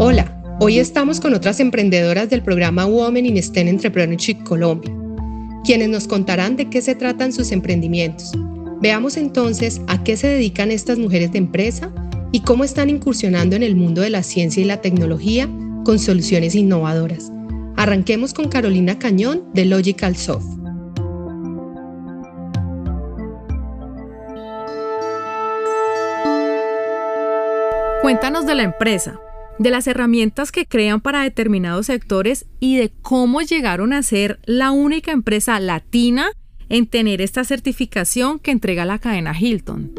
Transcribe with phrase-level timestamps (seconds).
[0.00, 4.94] Hola, hoy estamos con otras emprendedoras del programa Women in STEM Entrepreneurship Colombia,
[5.64, 8.30] quienes nos contarán de qué se tratan sus emprendimientos.
[8.80, 11.90] Veamos entonces a qué se dedican estas mujeres de empresa
[12.30, 15.50] y cómo están incursionando en el mundo de la ciencia y la tecnología
[15.84, 17.32] con soluciones innovadoras.
[17.76, 20.46] Arranquemos con Carolina Cañón de Logical Soft.
[28.00, 29.18] Cuéntanos de la empresa,
[29.58, 34.70] de las herramientas que crean para determinados sectores y de cómo llegaron a ser la
[34.70, 36.30] única empresa latina
[36.68, 39.92] en tener esta certificación que entrega la cadena Hilton.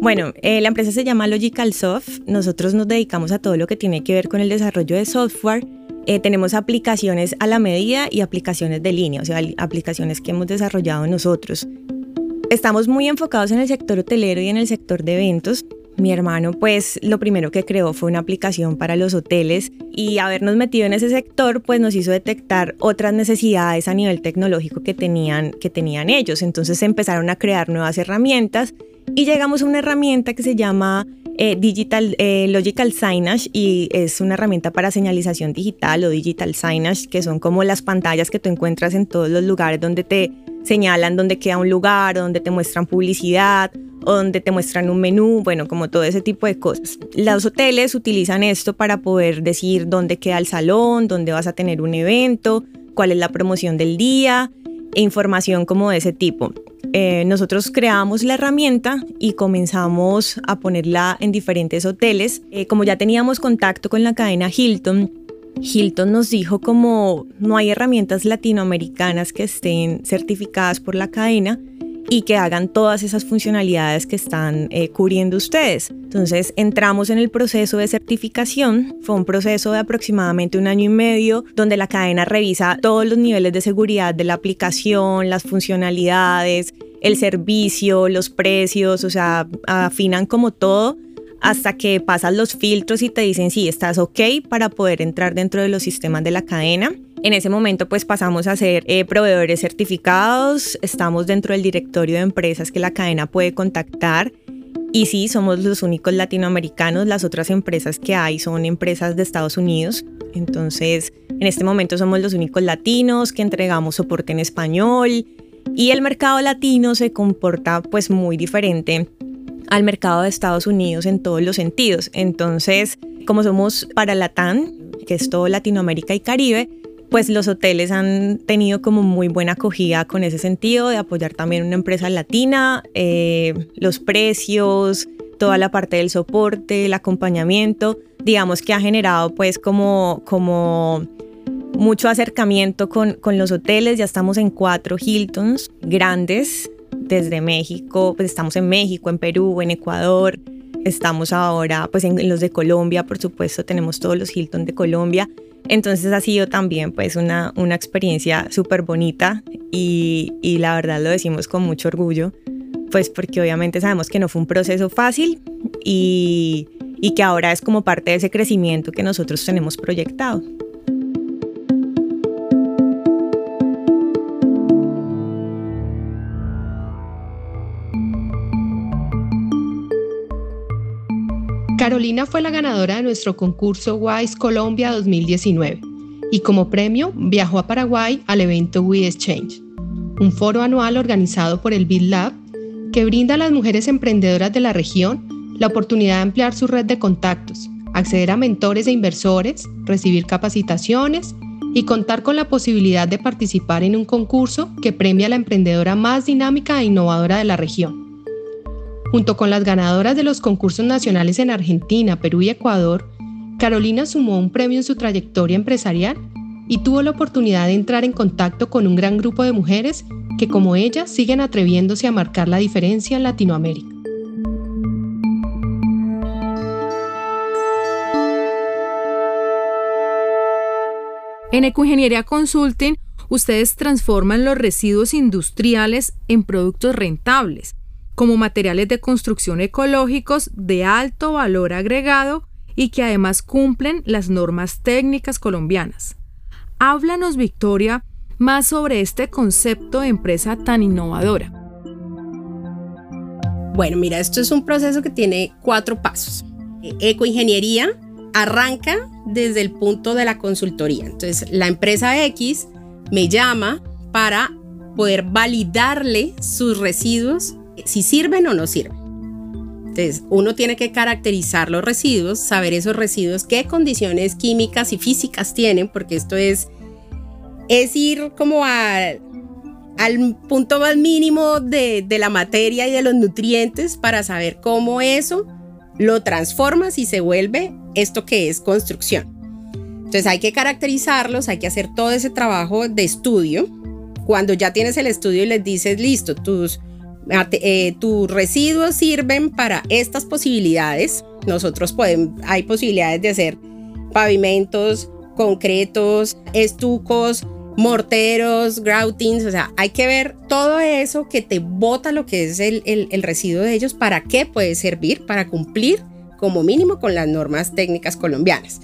[0.00, 2.20] Bueno, eh, la empresa se llama Logical Soft.
[2.26, 5.66] Nosotros nos dedicamos a todo lo que tiene que ver con el desarrollo de software.
[6.06, 10.46] Eh, tenemos aplicaciones a la medida y aplicaciones de línea, o sea, aplicaciones que hemos
[10.46, 11.66] desarrollado nosotros.
[12.50, 15.64] Estamos muy enfocados en el sector hotelero y en el sector de eventos.
[15.98, 20.56] Mi hermano, pues, lo primero que creó fue una aplicación para los hoteles y habernos
[20.56, 25.52] metido en ese sector, pues, nos hizo detectar otras necesidades a nivel tecnológico que tenían,
[25.52, 26.42] que tenían ellos.
[26.42, 28.74] Entonces empezaron a crear nuevas herramientas
[29.14, 31.06] y llegamos a una herramienta que se llama
[31.38, 37.08] eh, Digital eh, Logical Signage y es una herramienta para señalización digital o Digital Signage,
[37.08, 40.32] que son como las pantallas que tú encuentras en todos los lugares donde te
[40.64, 43.70] señalan dónde queda un lugar, donde te muestran publicidad,
[44.14, 46.98] donde te muestran un menú, bueno, como todo ese tipo de cosas.
[47.14, 51.82] Los hoteles utilizan esto para poder decir dónde queda el salón, dónde vas a tener
[51.82, 54.50] un evento, cuál es la promoción del día,
[54.94, 56.52] e información como de ese tipo.
[56.92, 62.42] Eh, nosotros creamos la herramienta y comenzamos a ponerla en diferentes hoteles.
[62.50, 65.10] Eh, como ya teníamos contacto con la cadena Hilton,
[65.60, 71.58] Hilton nos dijo como no hay herramientas latinoamericanas que estén certificadas por la cadena
[72.08, 75.90] y que hagan todas esas funcionalidades que están eh, cubriendo ustedes.
[75.90, 78.96] Entonces entramos en el proceso de certificación.
[79.02, 83.18] Fue un proceso de aproximadamente un año y medio donde la cadena revisa todos los
[83.18, 90.26] niveles de seguridad de la aplicación, las funcionalidades, el servicio, los precios, o sea, afinan
[90.26, 90.96] como todo
[91.40, 95.62] hasta que pasan los filtros y te dicen si estás ok para poder entrar dentro
[95.62, 96.92] de los sistemas de la cadena.
[97.26, 102.20] En ese momento pues pasamos a ser eh, proveedores certificados, estamos dentro del directorio de
[102.20, 104.32] empresas que la cadena puede contactar
[104.92, 109.56] y sí, somos los únicos latinoamericanos, las otras empresas que hay son empresas de Estados
[109.56, 110.04] Unidos,
[110.34, 115.26] entonces en este momento somos los únicos latinos que entregamos soporte en español
[115.74, 119.08] y el mercado latino se comporta pues muy diferente
[119.66, 122.08] al mercado de Estados Unidos en todos los sentidos.
[122.12, 124.70] Entonces, como somos para Latam,
[125.08, 126.68] que es todo Latinoamérica y Caribe,
[127.10, 131.64] pues los hoteles han tenido como muy buena acogida con ese sentido de apoyar también
[131.64, 135.08] una empresa latina, eh, los precios,
[135.38, 141.06] toda la parte del soporte, el acompañamiento, digamos que ha generado pues como, como
[141.76, 148.30] mucho acercamiento con, con los hoteles, ya estamos en cuatro Hiltons grandes desde México, pues
[148.30, 150.38] estamos en México, en Perú, en Ecuador,
[150.84, 155.28] estamos ahora pues en, los de Colombia, por supuesto, tenemos todos los Hilton de Colombia.
[155.68, 161.10] Entonces ha sido también pues una, una experiencia súper bonita y, y la verdad lo
[161.10, 162.32] decimos con mucho orgullo,
[162.90, 165.40] pues porque obviamente sabemos que no fue un proceso fácil
[165.84, 166.68] y,
[167.00, 170.42] y que ahora es como parte de ese crecimiento que nosotros tenemos proyectado.
[181.86, 185.80] Carolina fue la ganadora de nuestro concurso WISE Colombia 2019
[186.32, 189.62] y como premio viajó a Paraguay al evento We Exchange,
[190.18, 192.32] un foro anual organizado por el BitLab
[192.92, 196.86] que brinda a las mujeres emprendedoras de la región la oportunidad de ampliar su red
[196.86, 201.36] de contactos, acceder a mentores e inversores, recibir capacitaciones
[201.72, 205.94] y contar con la posibilidad de participar en un concurso que premia a la emprendedora
[205.94, 208.05] más dinámica e innovadora de la región.
[209.16, 213.08] Junto con las ganadoras de los concursos nacionales en Argentina, Perú y Ecuador,
[213.58, 216.18] Carolina sumó un premio en su trayectoria empresarial
[216.68, 220.04] y tuvo la oportunidad de entrar en contacto con un gran grupo de mujeres
[220.36, 223.88] que como ella siguen atreviéndose a marcar la diferencia en Latinoamérica.
[231.52, 232.98] En Ecoingeniería Consulting,
[233.30, 237.76] ustedes transforman los residuos industriales en productos rentables
[238.16, 244.80] como materiales de construcción ecológicos de alto valor agregado y que además cumplen las normas
[244.82, 246.16] técnicas colombianas.
[246.80, 248.04] Háblanos, Victoria,
[248.38, 251.52] más sobre este concepto de empresa tan innovadora.
[253.74, 256.44] Bueno, mira, esto es un proceso que tiene cuatro pasos.
[257.00, 257.90] Ecoingeniería,
[258.32, 261.06] arranca desde el punto de la consultoría.
[261.06, 262.68] Entonces, la empresa X
[263.10, 264.50] me llama para
[264.96, 268.96] poder validarle sus residuos, si sirven o no sirven.
[269.88, 275.54] Entonces, uno tiene que caracterizar los residuos, saber esos residuos, qué condiciones químicas y físicas
[275.54, 276.68] tienen, porque esto es,
[277.68, 283.96] es ir como al punto más mínimo de, de la materia y de los nutrientes
[283.96, 285.46] para saber cómo eso
[285.98, 289.34] lo transformas y se vuelve esto que es construcción.
[290.06, 293.66] Entonces hay que caracterizarlos, hay que hacer todo ese trabajo de estudio.
[294.24, 296.80] Cuando ya tienes el estudio y les dices, listo, tus,
[297.28, 303.58] eh, tus residuos sirven para estas posibilidades, nosotros podemos, hay posibilidades de hacer
[304.12, 307.46] pavimentos, concretos, estucos,
[307.76, 312.58] morteros, groutings, o sea, hay que ver todo eso que te bota lo que es
[312.58, 316.02] el, el, residuo de ellos, para qué puede servir, para cumplir
[316.38, 318.80] como mínimo con las normas técnicas colombianas.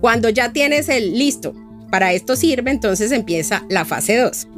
[0.00, 1.54] Cuando ya tienes el listo,
[1.90, 4.48] para esto sirve, entonces empieza la fase 2,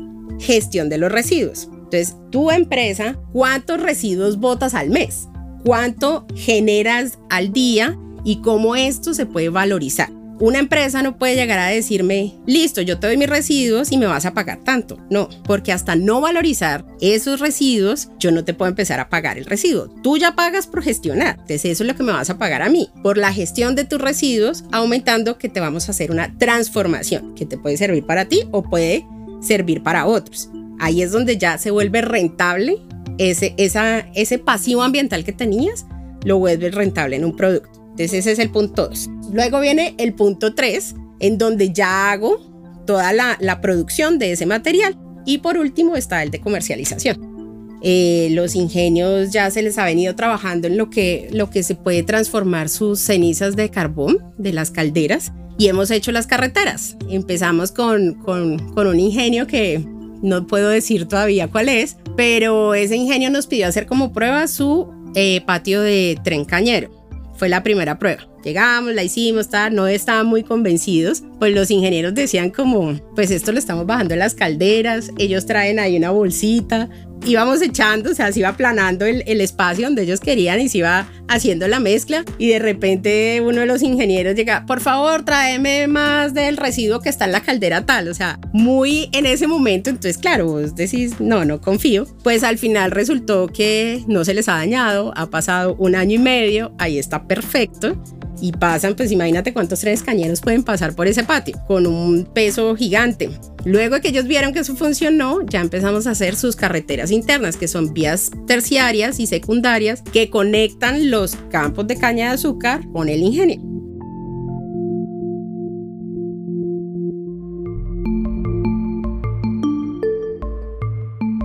[0.40, 1.69] gestión de los residuos.
[1.92, 5.26] Entonces, tu empresa, ¿cuántos residuos botas al mes?
[5.64, 7.98] ¿Cuánto generas al día?
[8.25, 10.08] Y cómo esto se puede valorizar.
[10.38, 14.06] Una empresa no puede llegar a decirme, listo, yo te doy mis residuos y me
[14.06, 14.98] vas a pagar tanto.
[15.10, 19.44] No, porque hasta no valorizar esos residuos, yo no te puedo empezar a pagar el
[19.44, 19.88] residuo.
[20.02, 22.70] Tú ya pagas por gestionar, entonces eso es lo que me vas a pagar a
[22.70, 27.34] mí, por la gestión de tus residuos, aumentando que te vamos a hacer una transformación
[27.34, 29.04] que te puede servir para ti o puede
[29.42, 30.48] servir para otros.
[30.80, 32.78] Ahí es donde ya se vuelve rentable
[33.18, 35.86] ese, esa, ese pasivo ambiental que tenías,
[36.24, 37.68] lo vuelves rentable en un producto.
[37.90, 39.10] Entonces ese es el punto 2.
[39.32, 42.50] Luego viene el punto 3, en donde ya hago
[42.86, 44.98] toda la, producción de ese material.
[45.26, 47.78] Y por último está el de comercialización.
[47.82, 51.74] Eh, los ingenios ya se les ha venido trabajando en lo que, lo que se
[51.74, 56.96] puede transformar sus cenizas de carbón de las calderas y hemos hecho las carreteras.
[57.10, 59.86] Empezamos con, con, con un ingenio que
[60.22, 64.88] no puedo decir todavía cuál es, pero ese ingenio nos pidió hacer como prueba su
[65.14, 67.00] eh, patio de tren cañero
[67.40, 68.28] fue la primera prueba.
[68.44, 73.58] Llegamos, la hicimos, no estaban muy convencidos, pues los ingenieros decían como, pues esto lo
[73.58, 76.90] estamos bajando en las calderas, ellos traen ahí una bolsita,
[77.25, 80.78] íbamos echando, o sea, se iba aplanando el, el, espacio donde ellos querían y se
[80.78, 82.25] iba haciendo la mezcla.
[82.38, 87.08] Y de repente uno de los ingenieros llega, por favor, tráeme más del residuo que
[87.08, 91.20] está en la caldera tal, o sea, muy en ese momento, entonces claro, vos decís,
[91.20, 95.76] no, no confío, pues al final resultó que no se les ha dañado, ha pasado
[95.78, 98.00] un año y medio, ahí está perfecto
[98.40, 102.75] y pasan, pues imagínate cuántos trenes cañeros pueden pasar por ese patio con un peso
[102.76, 103.31] gigante.
[103.64, 107.56] Luego de que ellos vieron que eso funcionó, ya empezamos a hacer sus carreteras internas,
[107.56, 113.08] que son vías terciarias y secundarias que conectan los campos de caña de azúcar con
[113.08, 113.60] el ingenio.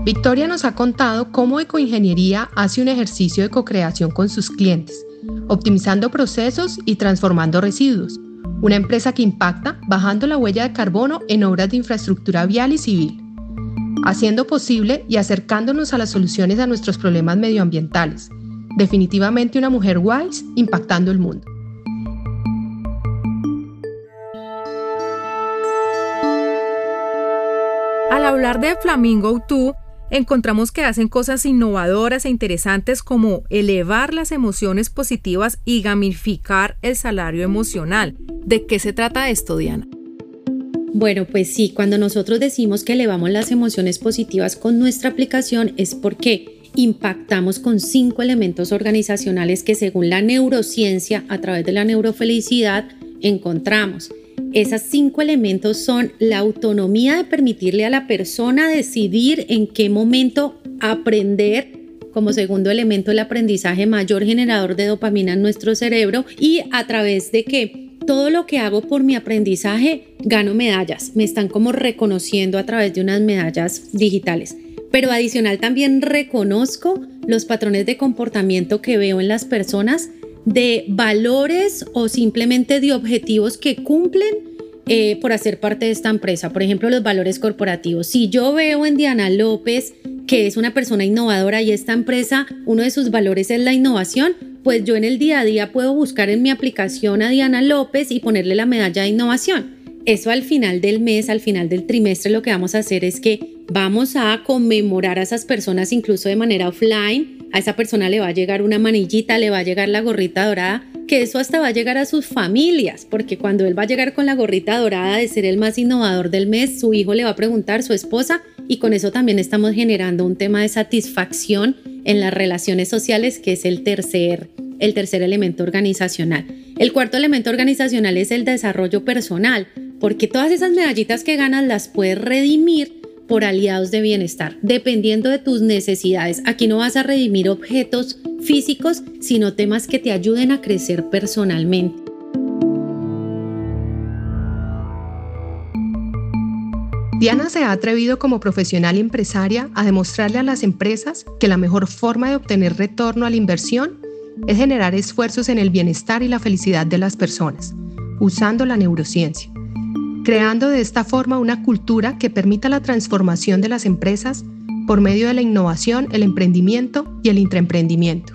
[0.05, 5.03] Victoria nos ha contado cómo Ecoingeniería hace un ejercicio de co-creación con sus clientes
[5.47, 8.19] optimizando procesos y transformando residuos.
[8.61, 12.77] Una empresa que impacta bajando la huella de carbono en obras de infraestructura vial y
[12.77, 13.21] civil,
[14.05, 18.29] haciendo posible y acercándonos a las soluciones a nuestros problemas medioambientales.
[18.77, 21.45] Definitivamente una mujer wise impactando el mundo.
[28.11, 29.73] Al hablar de Flamingo 2,
[30.17, 36.95] encontramos que hacen cosas innovadoras e interesantes como elevar las emociones positivas y gamificar el
[36.95, 38.15] salario emocional.
[38.45, 39.87] ¿De qué se trata esto, Diana?
[40.93, 45.93] Bueno, pues sí, cuando nosotros decimos que elevamos las emociones positivas con nuestra aplicación es
[45.93, 52.85] porque impactamos con cinco elementos organizacionales que según la neurociencia, a través de la neurofelicidad,
[53.21, 54.11] encontramos.
[54.53, 60.61] Esos cinco elementos son la autonomía de permitirle a la persona decidir en qué momento
[60.79, 61.71] aprender
[62.13, 67.33] como segundo elemento el aprendizaje mayor generador de dopamina en nuestro cerebro y a través
[67.33, 72.57] de que todo lo que hago por mi aprendizaje gano medallas, me están como reconociendo
[72.57, 74.55] a través de unas medallas digitales.
[74.91, 80.09] Pero adicional también reconozco los patrones de comportamiento que veo en las personas
[80.45, 84.55] de valores o simplemente de objetivos que cumplen
[84.87, 86.53] eh, por hacer parte de esta empresa.
[86.53, 88.07] Por ejemplo, los valores corporativos.
[88.07, 89.95] Si yo veo en Diana López
[90.27, 94.33] que es una persona innovadora y esta empresa, uno de sus valores es la innovación,
[94.63, 98.11] pues yo en el día a día puedo buscar en mi aplicación a Diana López
[98.11, 99.75] y ponerle la medalla de innovación.
[100.05, 103.19] Eso al final del mes, al final del trimestre, lo que vamos a hacer es
[103.19, 108.19] que vamos a conmemorar a esas personas incluso de manera offline a esa persona le
[108.19, 111.59] va a llegar una manillita, le va a llegar la gorrita dorada que eso hasta
[111.59, 114.77] va a llegar a sus familias, porque cuando él va a llegar con la gorrita
[114.77, 117.93] dorada de ser el más innovador del mes, su hijo le va a preguntar, su
[117.93, 123.39] esposa, y con eso también estamos generando un tema de satisfacción en las relaciones sociales,
[123.39, 126.45] que es el tercer, el tercer elemento organizacional.
[126.77, 129.67] El cuarto elemento organizacional es el desarrollo personal,
[129.99, 135.39] porque todas esas medallitas que ganas las puedes redimir por aliados de bienestar, dependiendo de
[135.39, 136.41] tus necesidades.
[136.45, 142.03] Aquí no vas a redimir objetos físicos, sino temas que te ayuden a crecer personalmente.
[147.19, 151.57] Diana se ha atrevido como profesional y empresaria a demostrarle a las empresas que la
[151.57, 153.99] mejor forma de obtener retorno a la inversión
[154.47, 157.73] es generar esfuerzos en el bienestar y la felicidad de las personas,
[158.19, 159.54] usando la neurociencia
[160.25, 164.43] creando de esta forma una cultura que permita la transformación de las empresas
[164.87, 168.33] por medio de la innovación, el emprendimiento y el intraemprendimiento.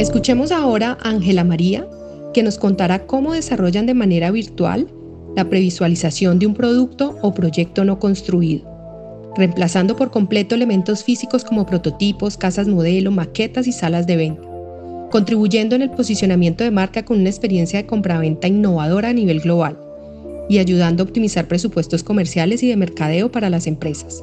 [0.00, 1.88] Escuchemos ahora a Ángela María,
[2.34, 4.88] que nos contará cómo desarrollan de manera virtual
[5.36, 8.75] la previsualización de un producto o proyecto no construido
[9.36, 14.42] reemplazando por completo elementos físicos como prototipos, casas modelo, maquetas y salas de venta,
[15.10, 19.78] contribuyendo en el posicionamiento de marca con una experiencia de compraventa innovadora a nivel global
[20.48, 24.22] y ayudando a optimizar presupuestos comerciales y de mercadeo para las empresas.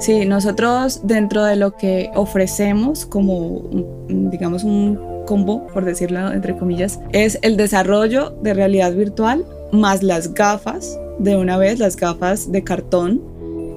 [0.00, 3.62] Sí, nosotros dentro de lo que ofrecemos como,
[4.08, 10.34] digamos, un combo, por decirlo entre comillas, es el desarrollo de realidad virtual más las
[10.34, 13.20] gafas de una vez las gafas de cartón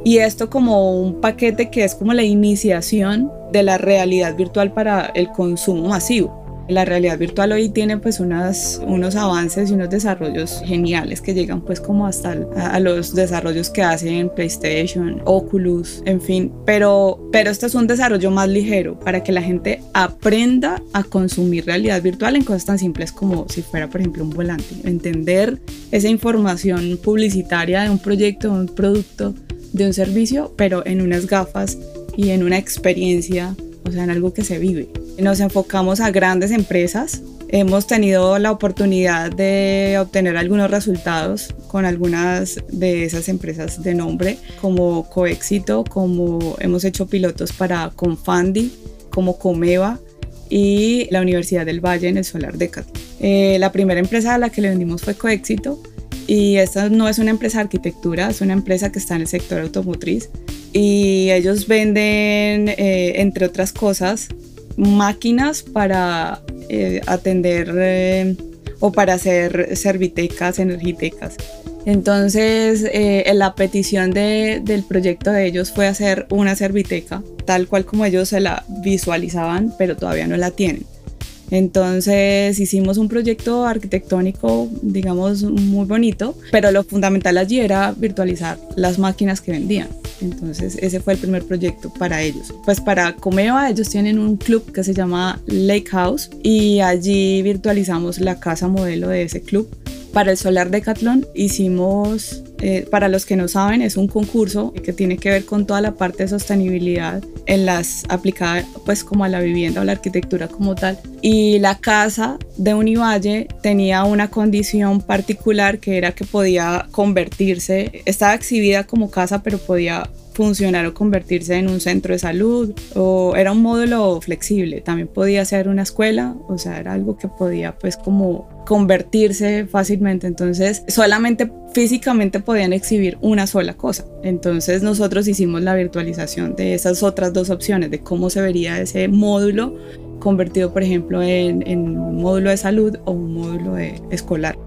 [0.03, 5.07] y esto como un paquete que es como la iniciación de la realidad virtual para
[5.15, 6.44] el consumo masivo.
[6.67, 11.79] La realidad virtual hoy tiene pues unos avances y unos desarrollos geniales que llegan pues
[11.79, 16.51] como hasta a, los desarrollos que hacen PlayStation, Oculus, en fin.
[16.65, 21.65] Pero, pero este es un desarrollo más ligero para que la gente aprenda a consumir
[21.65, 24.65] realidad virtual en cosas tan simples como si fuera por ejemplo un volante.
[24.85, 25.59] Entender
[25.91, 29.35] esa información publicitaria de un proyecto, de un producto,
[29.71, 31.77] de un servicio, pero en unas gafas
[32.17, 33.55] y en una experiencia,
[33.87, 34.89] o sea, en algo que se vive.
[35.17, 37.21] Nos enfocamos a grandes empresas.
[37.47, 44.37] Hemos tenido la oportunidad de obtener algunos resultados con algunas de esas empresas de nombre,
[44.59, 48.73] como Coéxito, como hemos hecho pilotos para Confandi,
[49.09, 49.99] como Comeva
[50.49, 52.93] y la Universidad del Valle en el Solar Decathlon.
[53.21, 55.81] Eh, la primera empresa a la que le vendimos fue Coéxito
[56.27, 59.27] y esta no es una empresa de arquitectura, es una empresa que está en el
[59.27, 60.29] sector automotriz
[60.73, 64.27] y ellos venden, eh, entre otras cosas,
[64.77, 68.35] máquinas para eh, atender eh,
[68.79, 71.37] o para hacer servitecas, energitecas.
[71.85, 78.05] Entonces, eh, la petición del proyecto de ellos fue hacer una serviteca, tal cual como
[78.05, 80.85] ellos se la visualizaban, pero todavía no la tienen.
[81.51, 88.97] Entonces hicimos un proyecto arquitectónico, digamos, muy bonito, pero lo fundamental allí era virtualizar las
[88.97, 89.89] máquinas que vendían.
[90.21, 92.53] Entonces ese fue el primer proyecto para ellos.
[92.63, 98.19] Pues para Comeva ellos tienen un club que se llama Lake House y allí virtualizamos
[98.19, 99.69] la casa modelo de ese club.
[100.13, 104.91] Para el Solar Decathlon hicimos eh, para los que no saben, es un concurso que
[104.91, 109.29] tiene que ver con toda la parte de sostenibilidad en las aplicada pues como a
[109.29, 110.97] la vivienda o la arquitectura como tal.
[111.21, 118.33] Y la casa de Univalle tenía una condición particular que era que podía convertirse, estaba
[118.33, 123.51] exhibida como casa pero podía funcionar o convertirse en un centro de salud o era
[123.51, 127.95] un módulo flexible, también podía ser una escuela, o sea, era algo que podía pues
[127.95, 134.05] como convertirse fácilmente, entonces solamente físicamente podían exhibir una sola cosa.
[134.23, 139.07] Entonces nosotros hicimos la virtualización de esas otras dos opciones, de cómo se vería ese
[139.07, 139.75] módulo
[140.19, 144.57] convertido, por ejemplo, en, un módulo de salud o un módulo de escolar.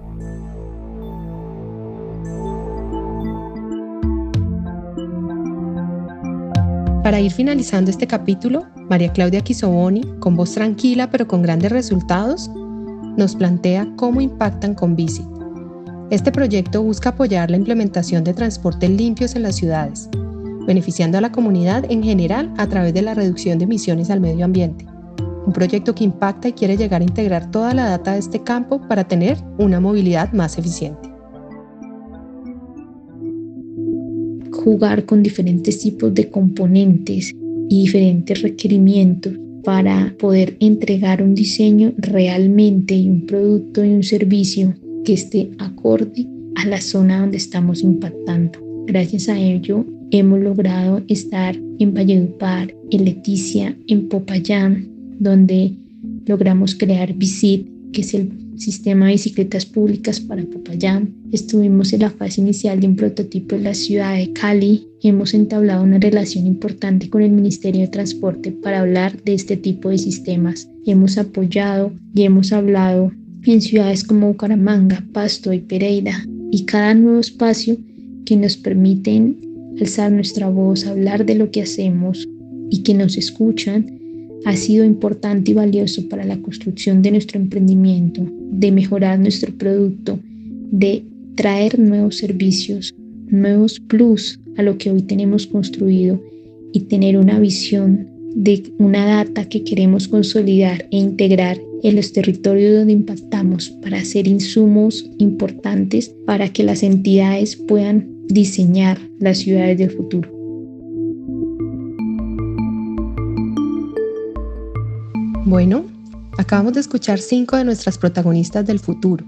[7.03, 12.51] Para ir finalizando este capítulo, María Claudia Quisoboni, con voz tranquila pero con grandes resultados,
[13.19, 15.27] nos plantea cómo impactan con Visit.
[16.09, 20.09] Este proyecto busca apoyar la implementación de transportes limpios en las ciudades,
[20.65, 24.45] beneficiando a la comunidad en general a través de la reducción de emisiones al medio
[24.45, 24.87] ambiente.
[25.45, 28.81] Un proyecto que impacta y quiere llegar a integrar toda la data de este campo
[28.87, 31.09] para tener una movilidad más eficiente.
[34.63, 37.33] jugar con diferentes tipos de componentes
[37.69, 44.75] y diferentes requerimientos para poder entregar un diseño realmente y un producto y un servicio
[45.05, 48.59] que esté acorde a la zona donde estamos impactando.
[48.85, 54.87] Gracias a ello hemos logrado estar en Valledupar, en Leticia, en Popayán,
[55.19, 55.73] donde
[56.25, 61.13] logramos crear Visit, que es el sistema de bicicletas públicas para Popayán.
[61.31, 64.87] Estuvimos en la fase inicial de un prototipo en la ciudad de Cali.
[65.01, 69.89] Hemos entablado una relación importante con el Ministerio de Transporte para hablar de este tipo
[69.89, 70.69] de sistemas.
[70.85, 73.11] Hemos apoyado y hemos hablado
[73.43, 76.25] en ciudades como Bucaramanga, Pasto y Pereira.
[76.51, 77.77] Y cada nuevo espacio
[78.25, 79.37] que nos permiten
[79.79, 82.27] alzar nuestra voz, hablar de lo que hacemos
[82.69, 83.98] y que nos escuchan,
[84.45, 90.19] ha sido importante y valioso para la construcción de nuestro emprendimiento, de mejorar nuestro producto,
[90.71, 91.03] de
[91.35, 92.93] traer nuevos servicios,
[93.27, 96.21] nuevos plus a lo que hoy tenemos construido
[96.73, 102.75] y tener una visión de una data que queremos consolidar e integrar en los territorios
[102.75, 109.91] donde impactamos para hacer insumos importantes para que las entidades puedan diseñar las ciudades del
[109.91, 110.38] futuro.
[115.49, 115.83] Bueno,
[116.37, 119.25] acabamos de escuchar cinco de nuestras protagonistas del futuro.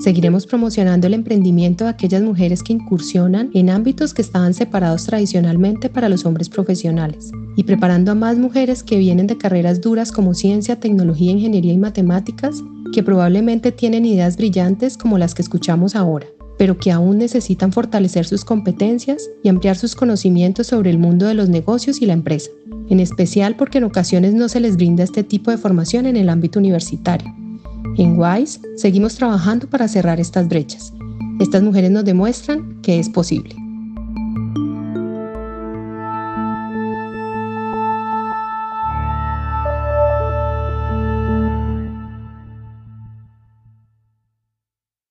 [0.00, 5.90] Seguiremos promocionando el emprendimiento de aquellas mujeres que incursionan en ámbitos que estaban separados tradicionalmente
[5.90, 10.32] para los hombres profesionales y preparando a más mujeres que vienen de carreras duras como
[10.32, 12.62] ciencia, tecnología, ingeniería y matemáticas,
[12.94, 18.24] que probablemente tienen ideas brillantes como las que escuchamos ahora, pero que aún necesitan fortalecer
[18.24, 22.48] sus competencias y ampliar sus conocimientos sobre el mundo de los negocios y la empresa
[22.90, 26.28] en especial porque en ocasiones no se les brinda este tipo de formación en el
[26.28, 27.32] ámbito universitario.
[27.96, 30.92] En WISE seguimos trabajando para cerrar estas brechas.
[31.40, 33.63] Estas mujeres nos demuestran que es posible.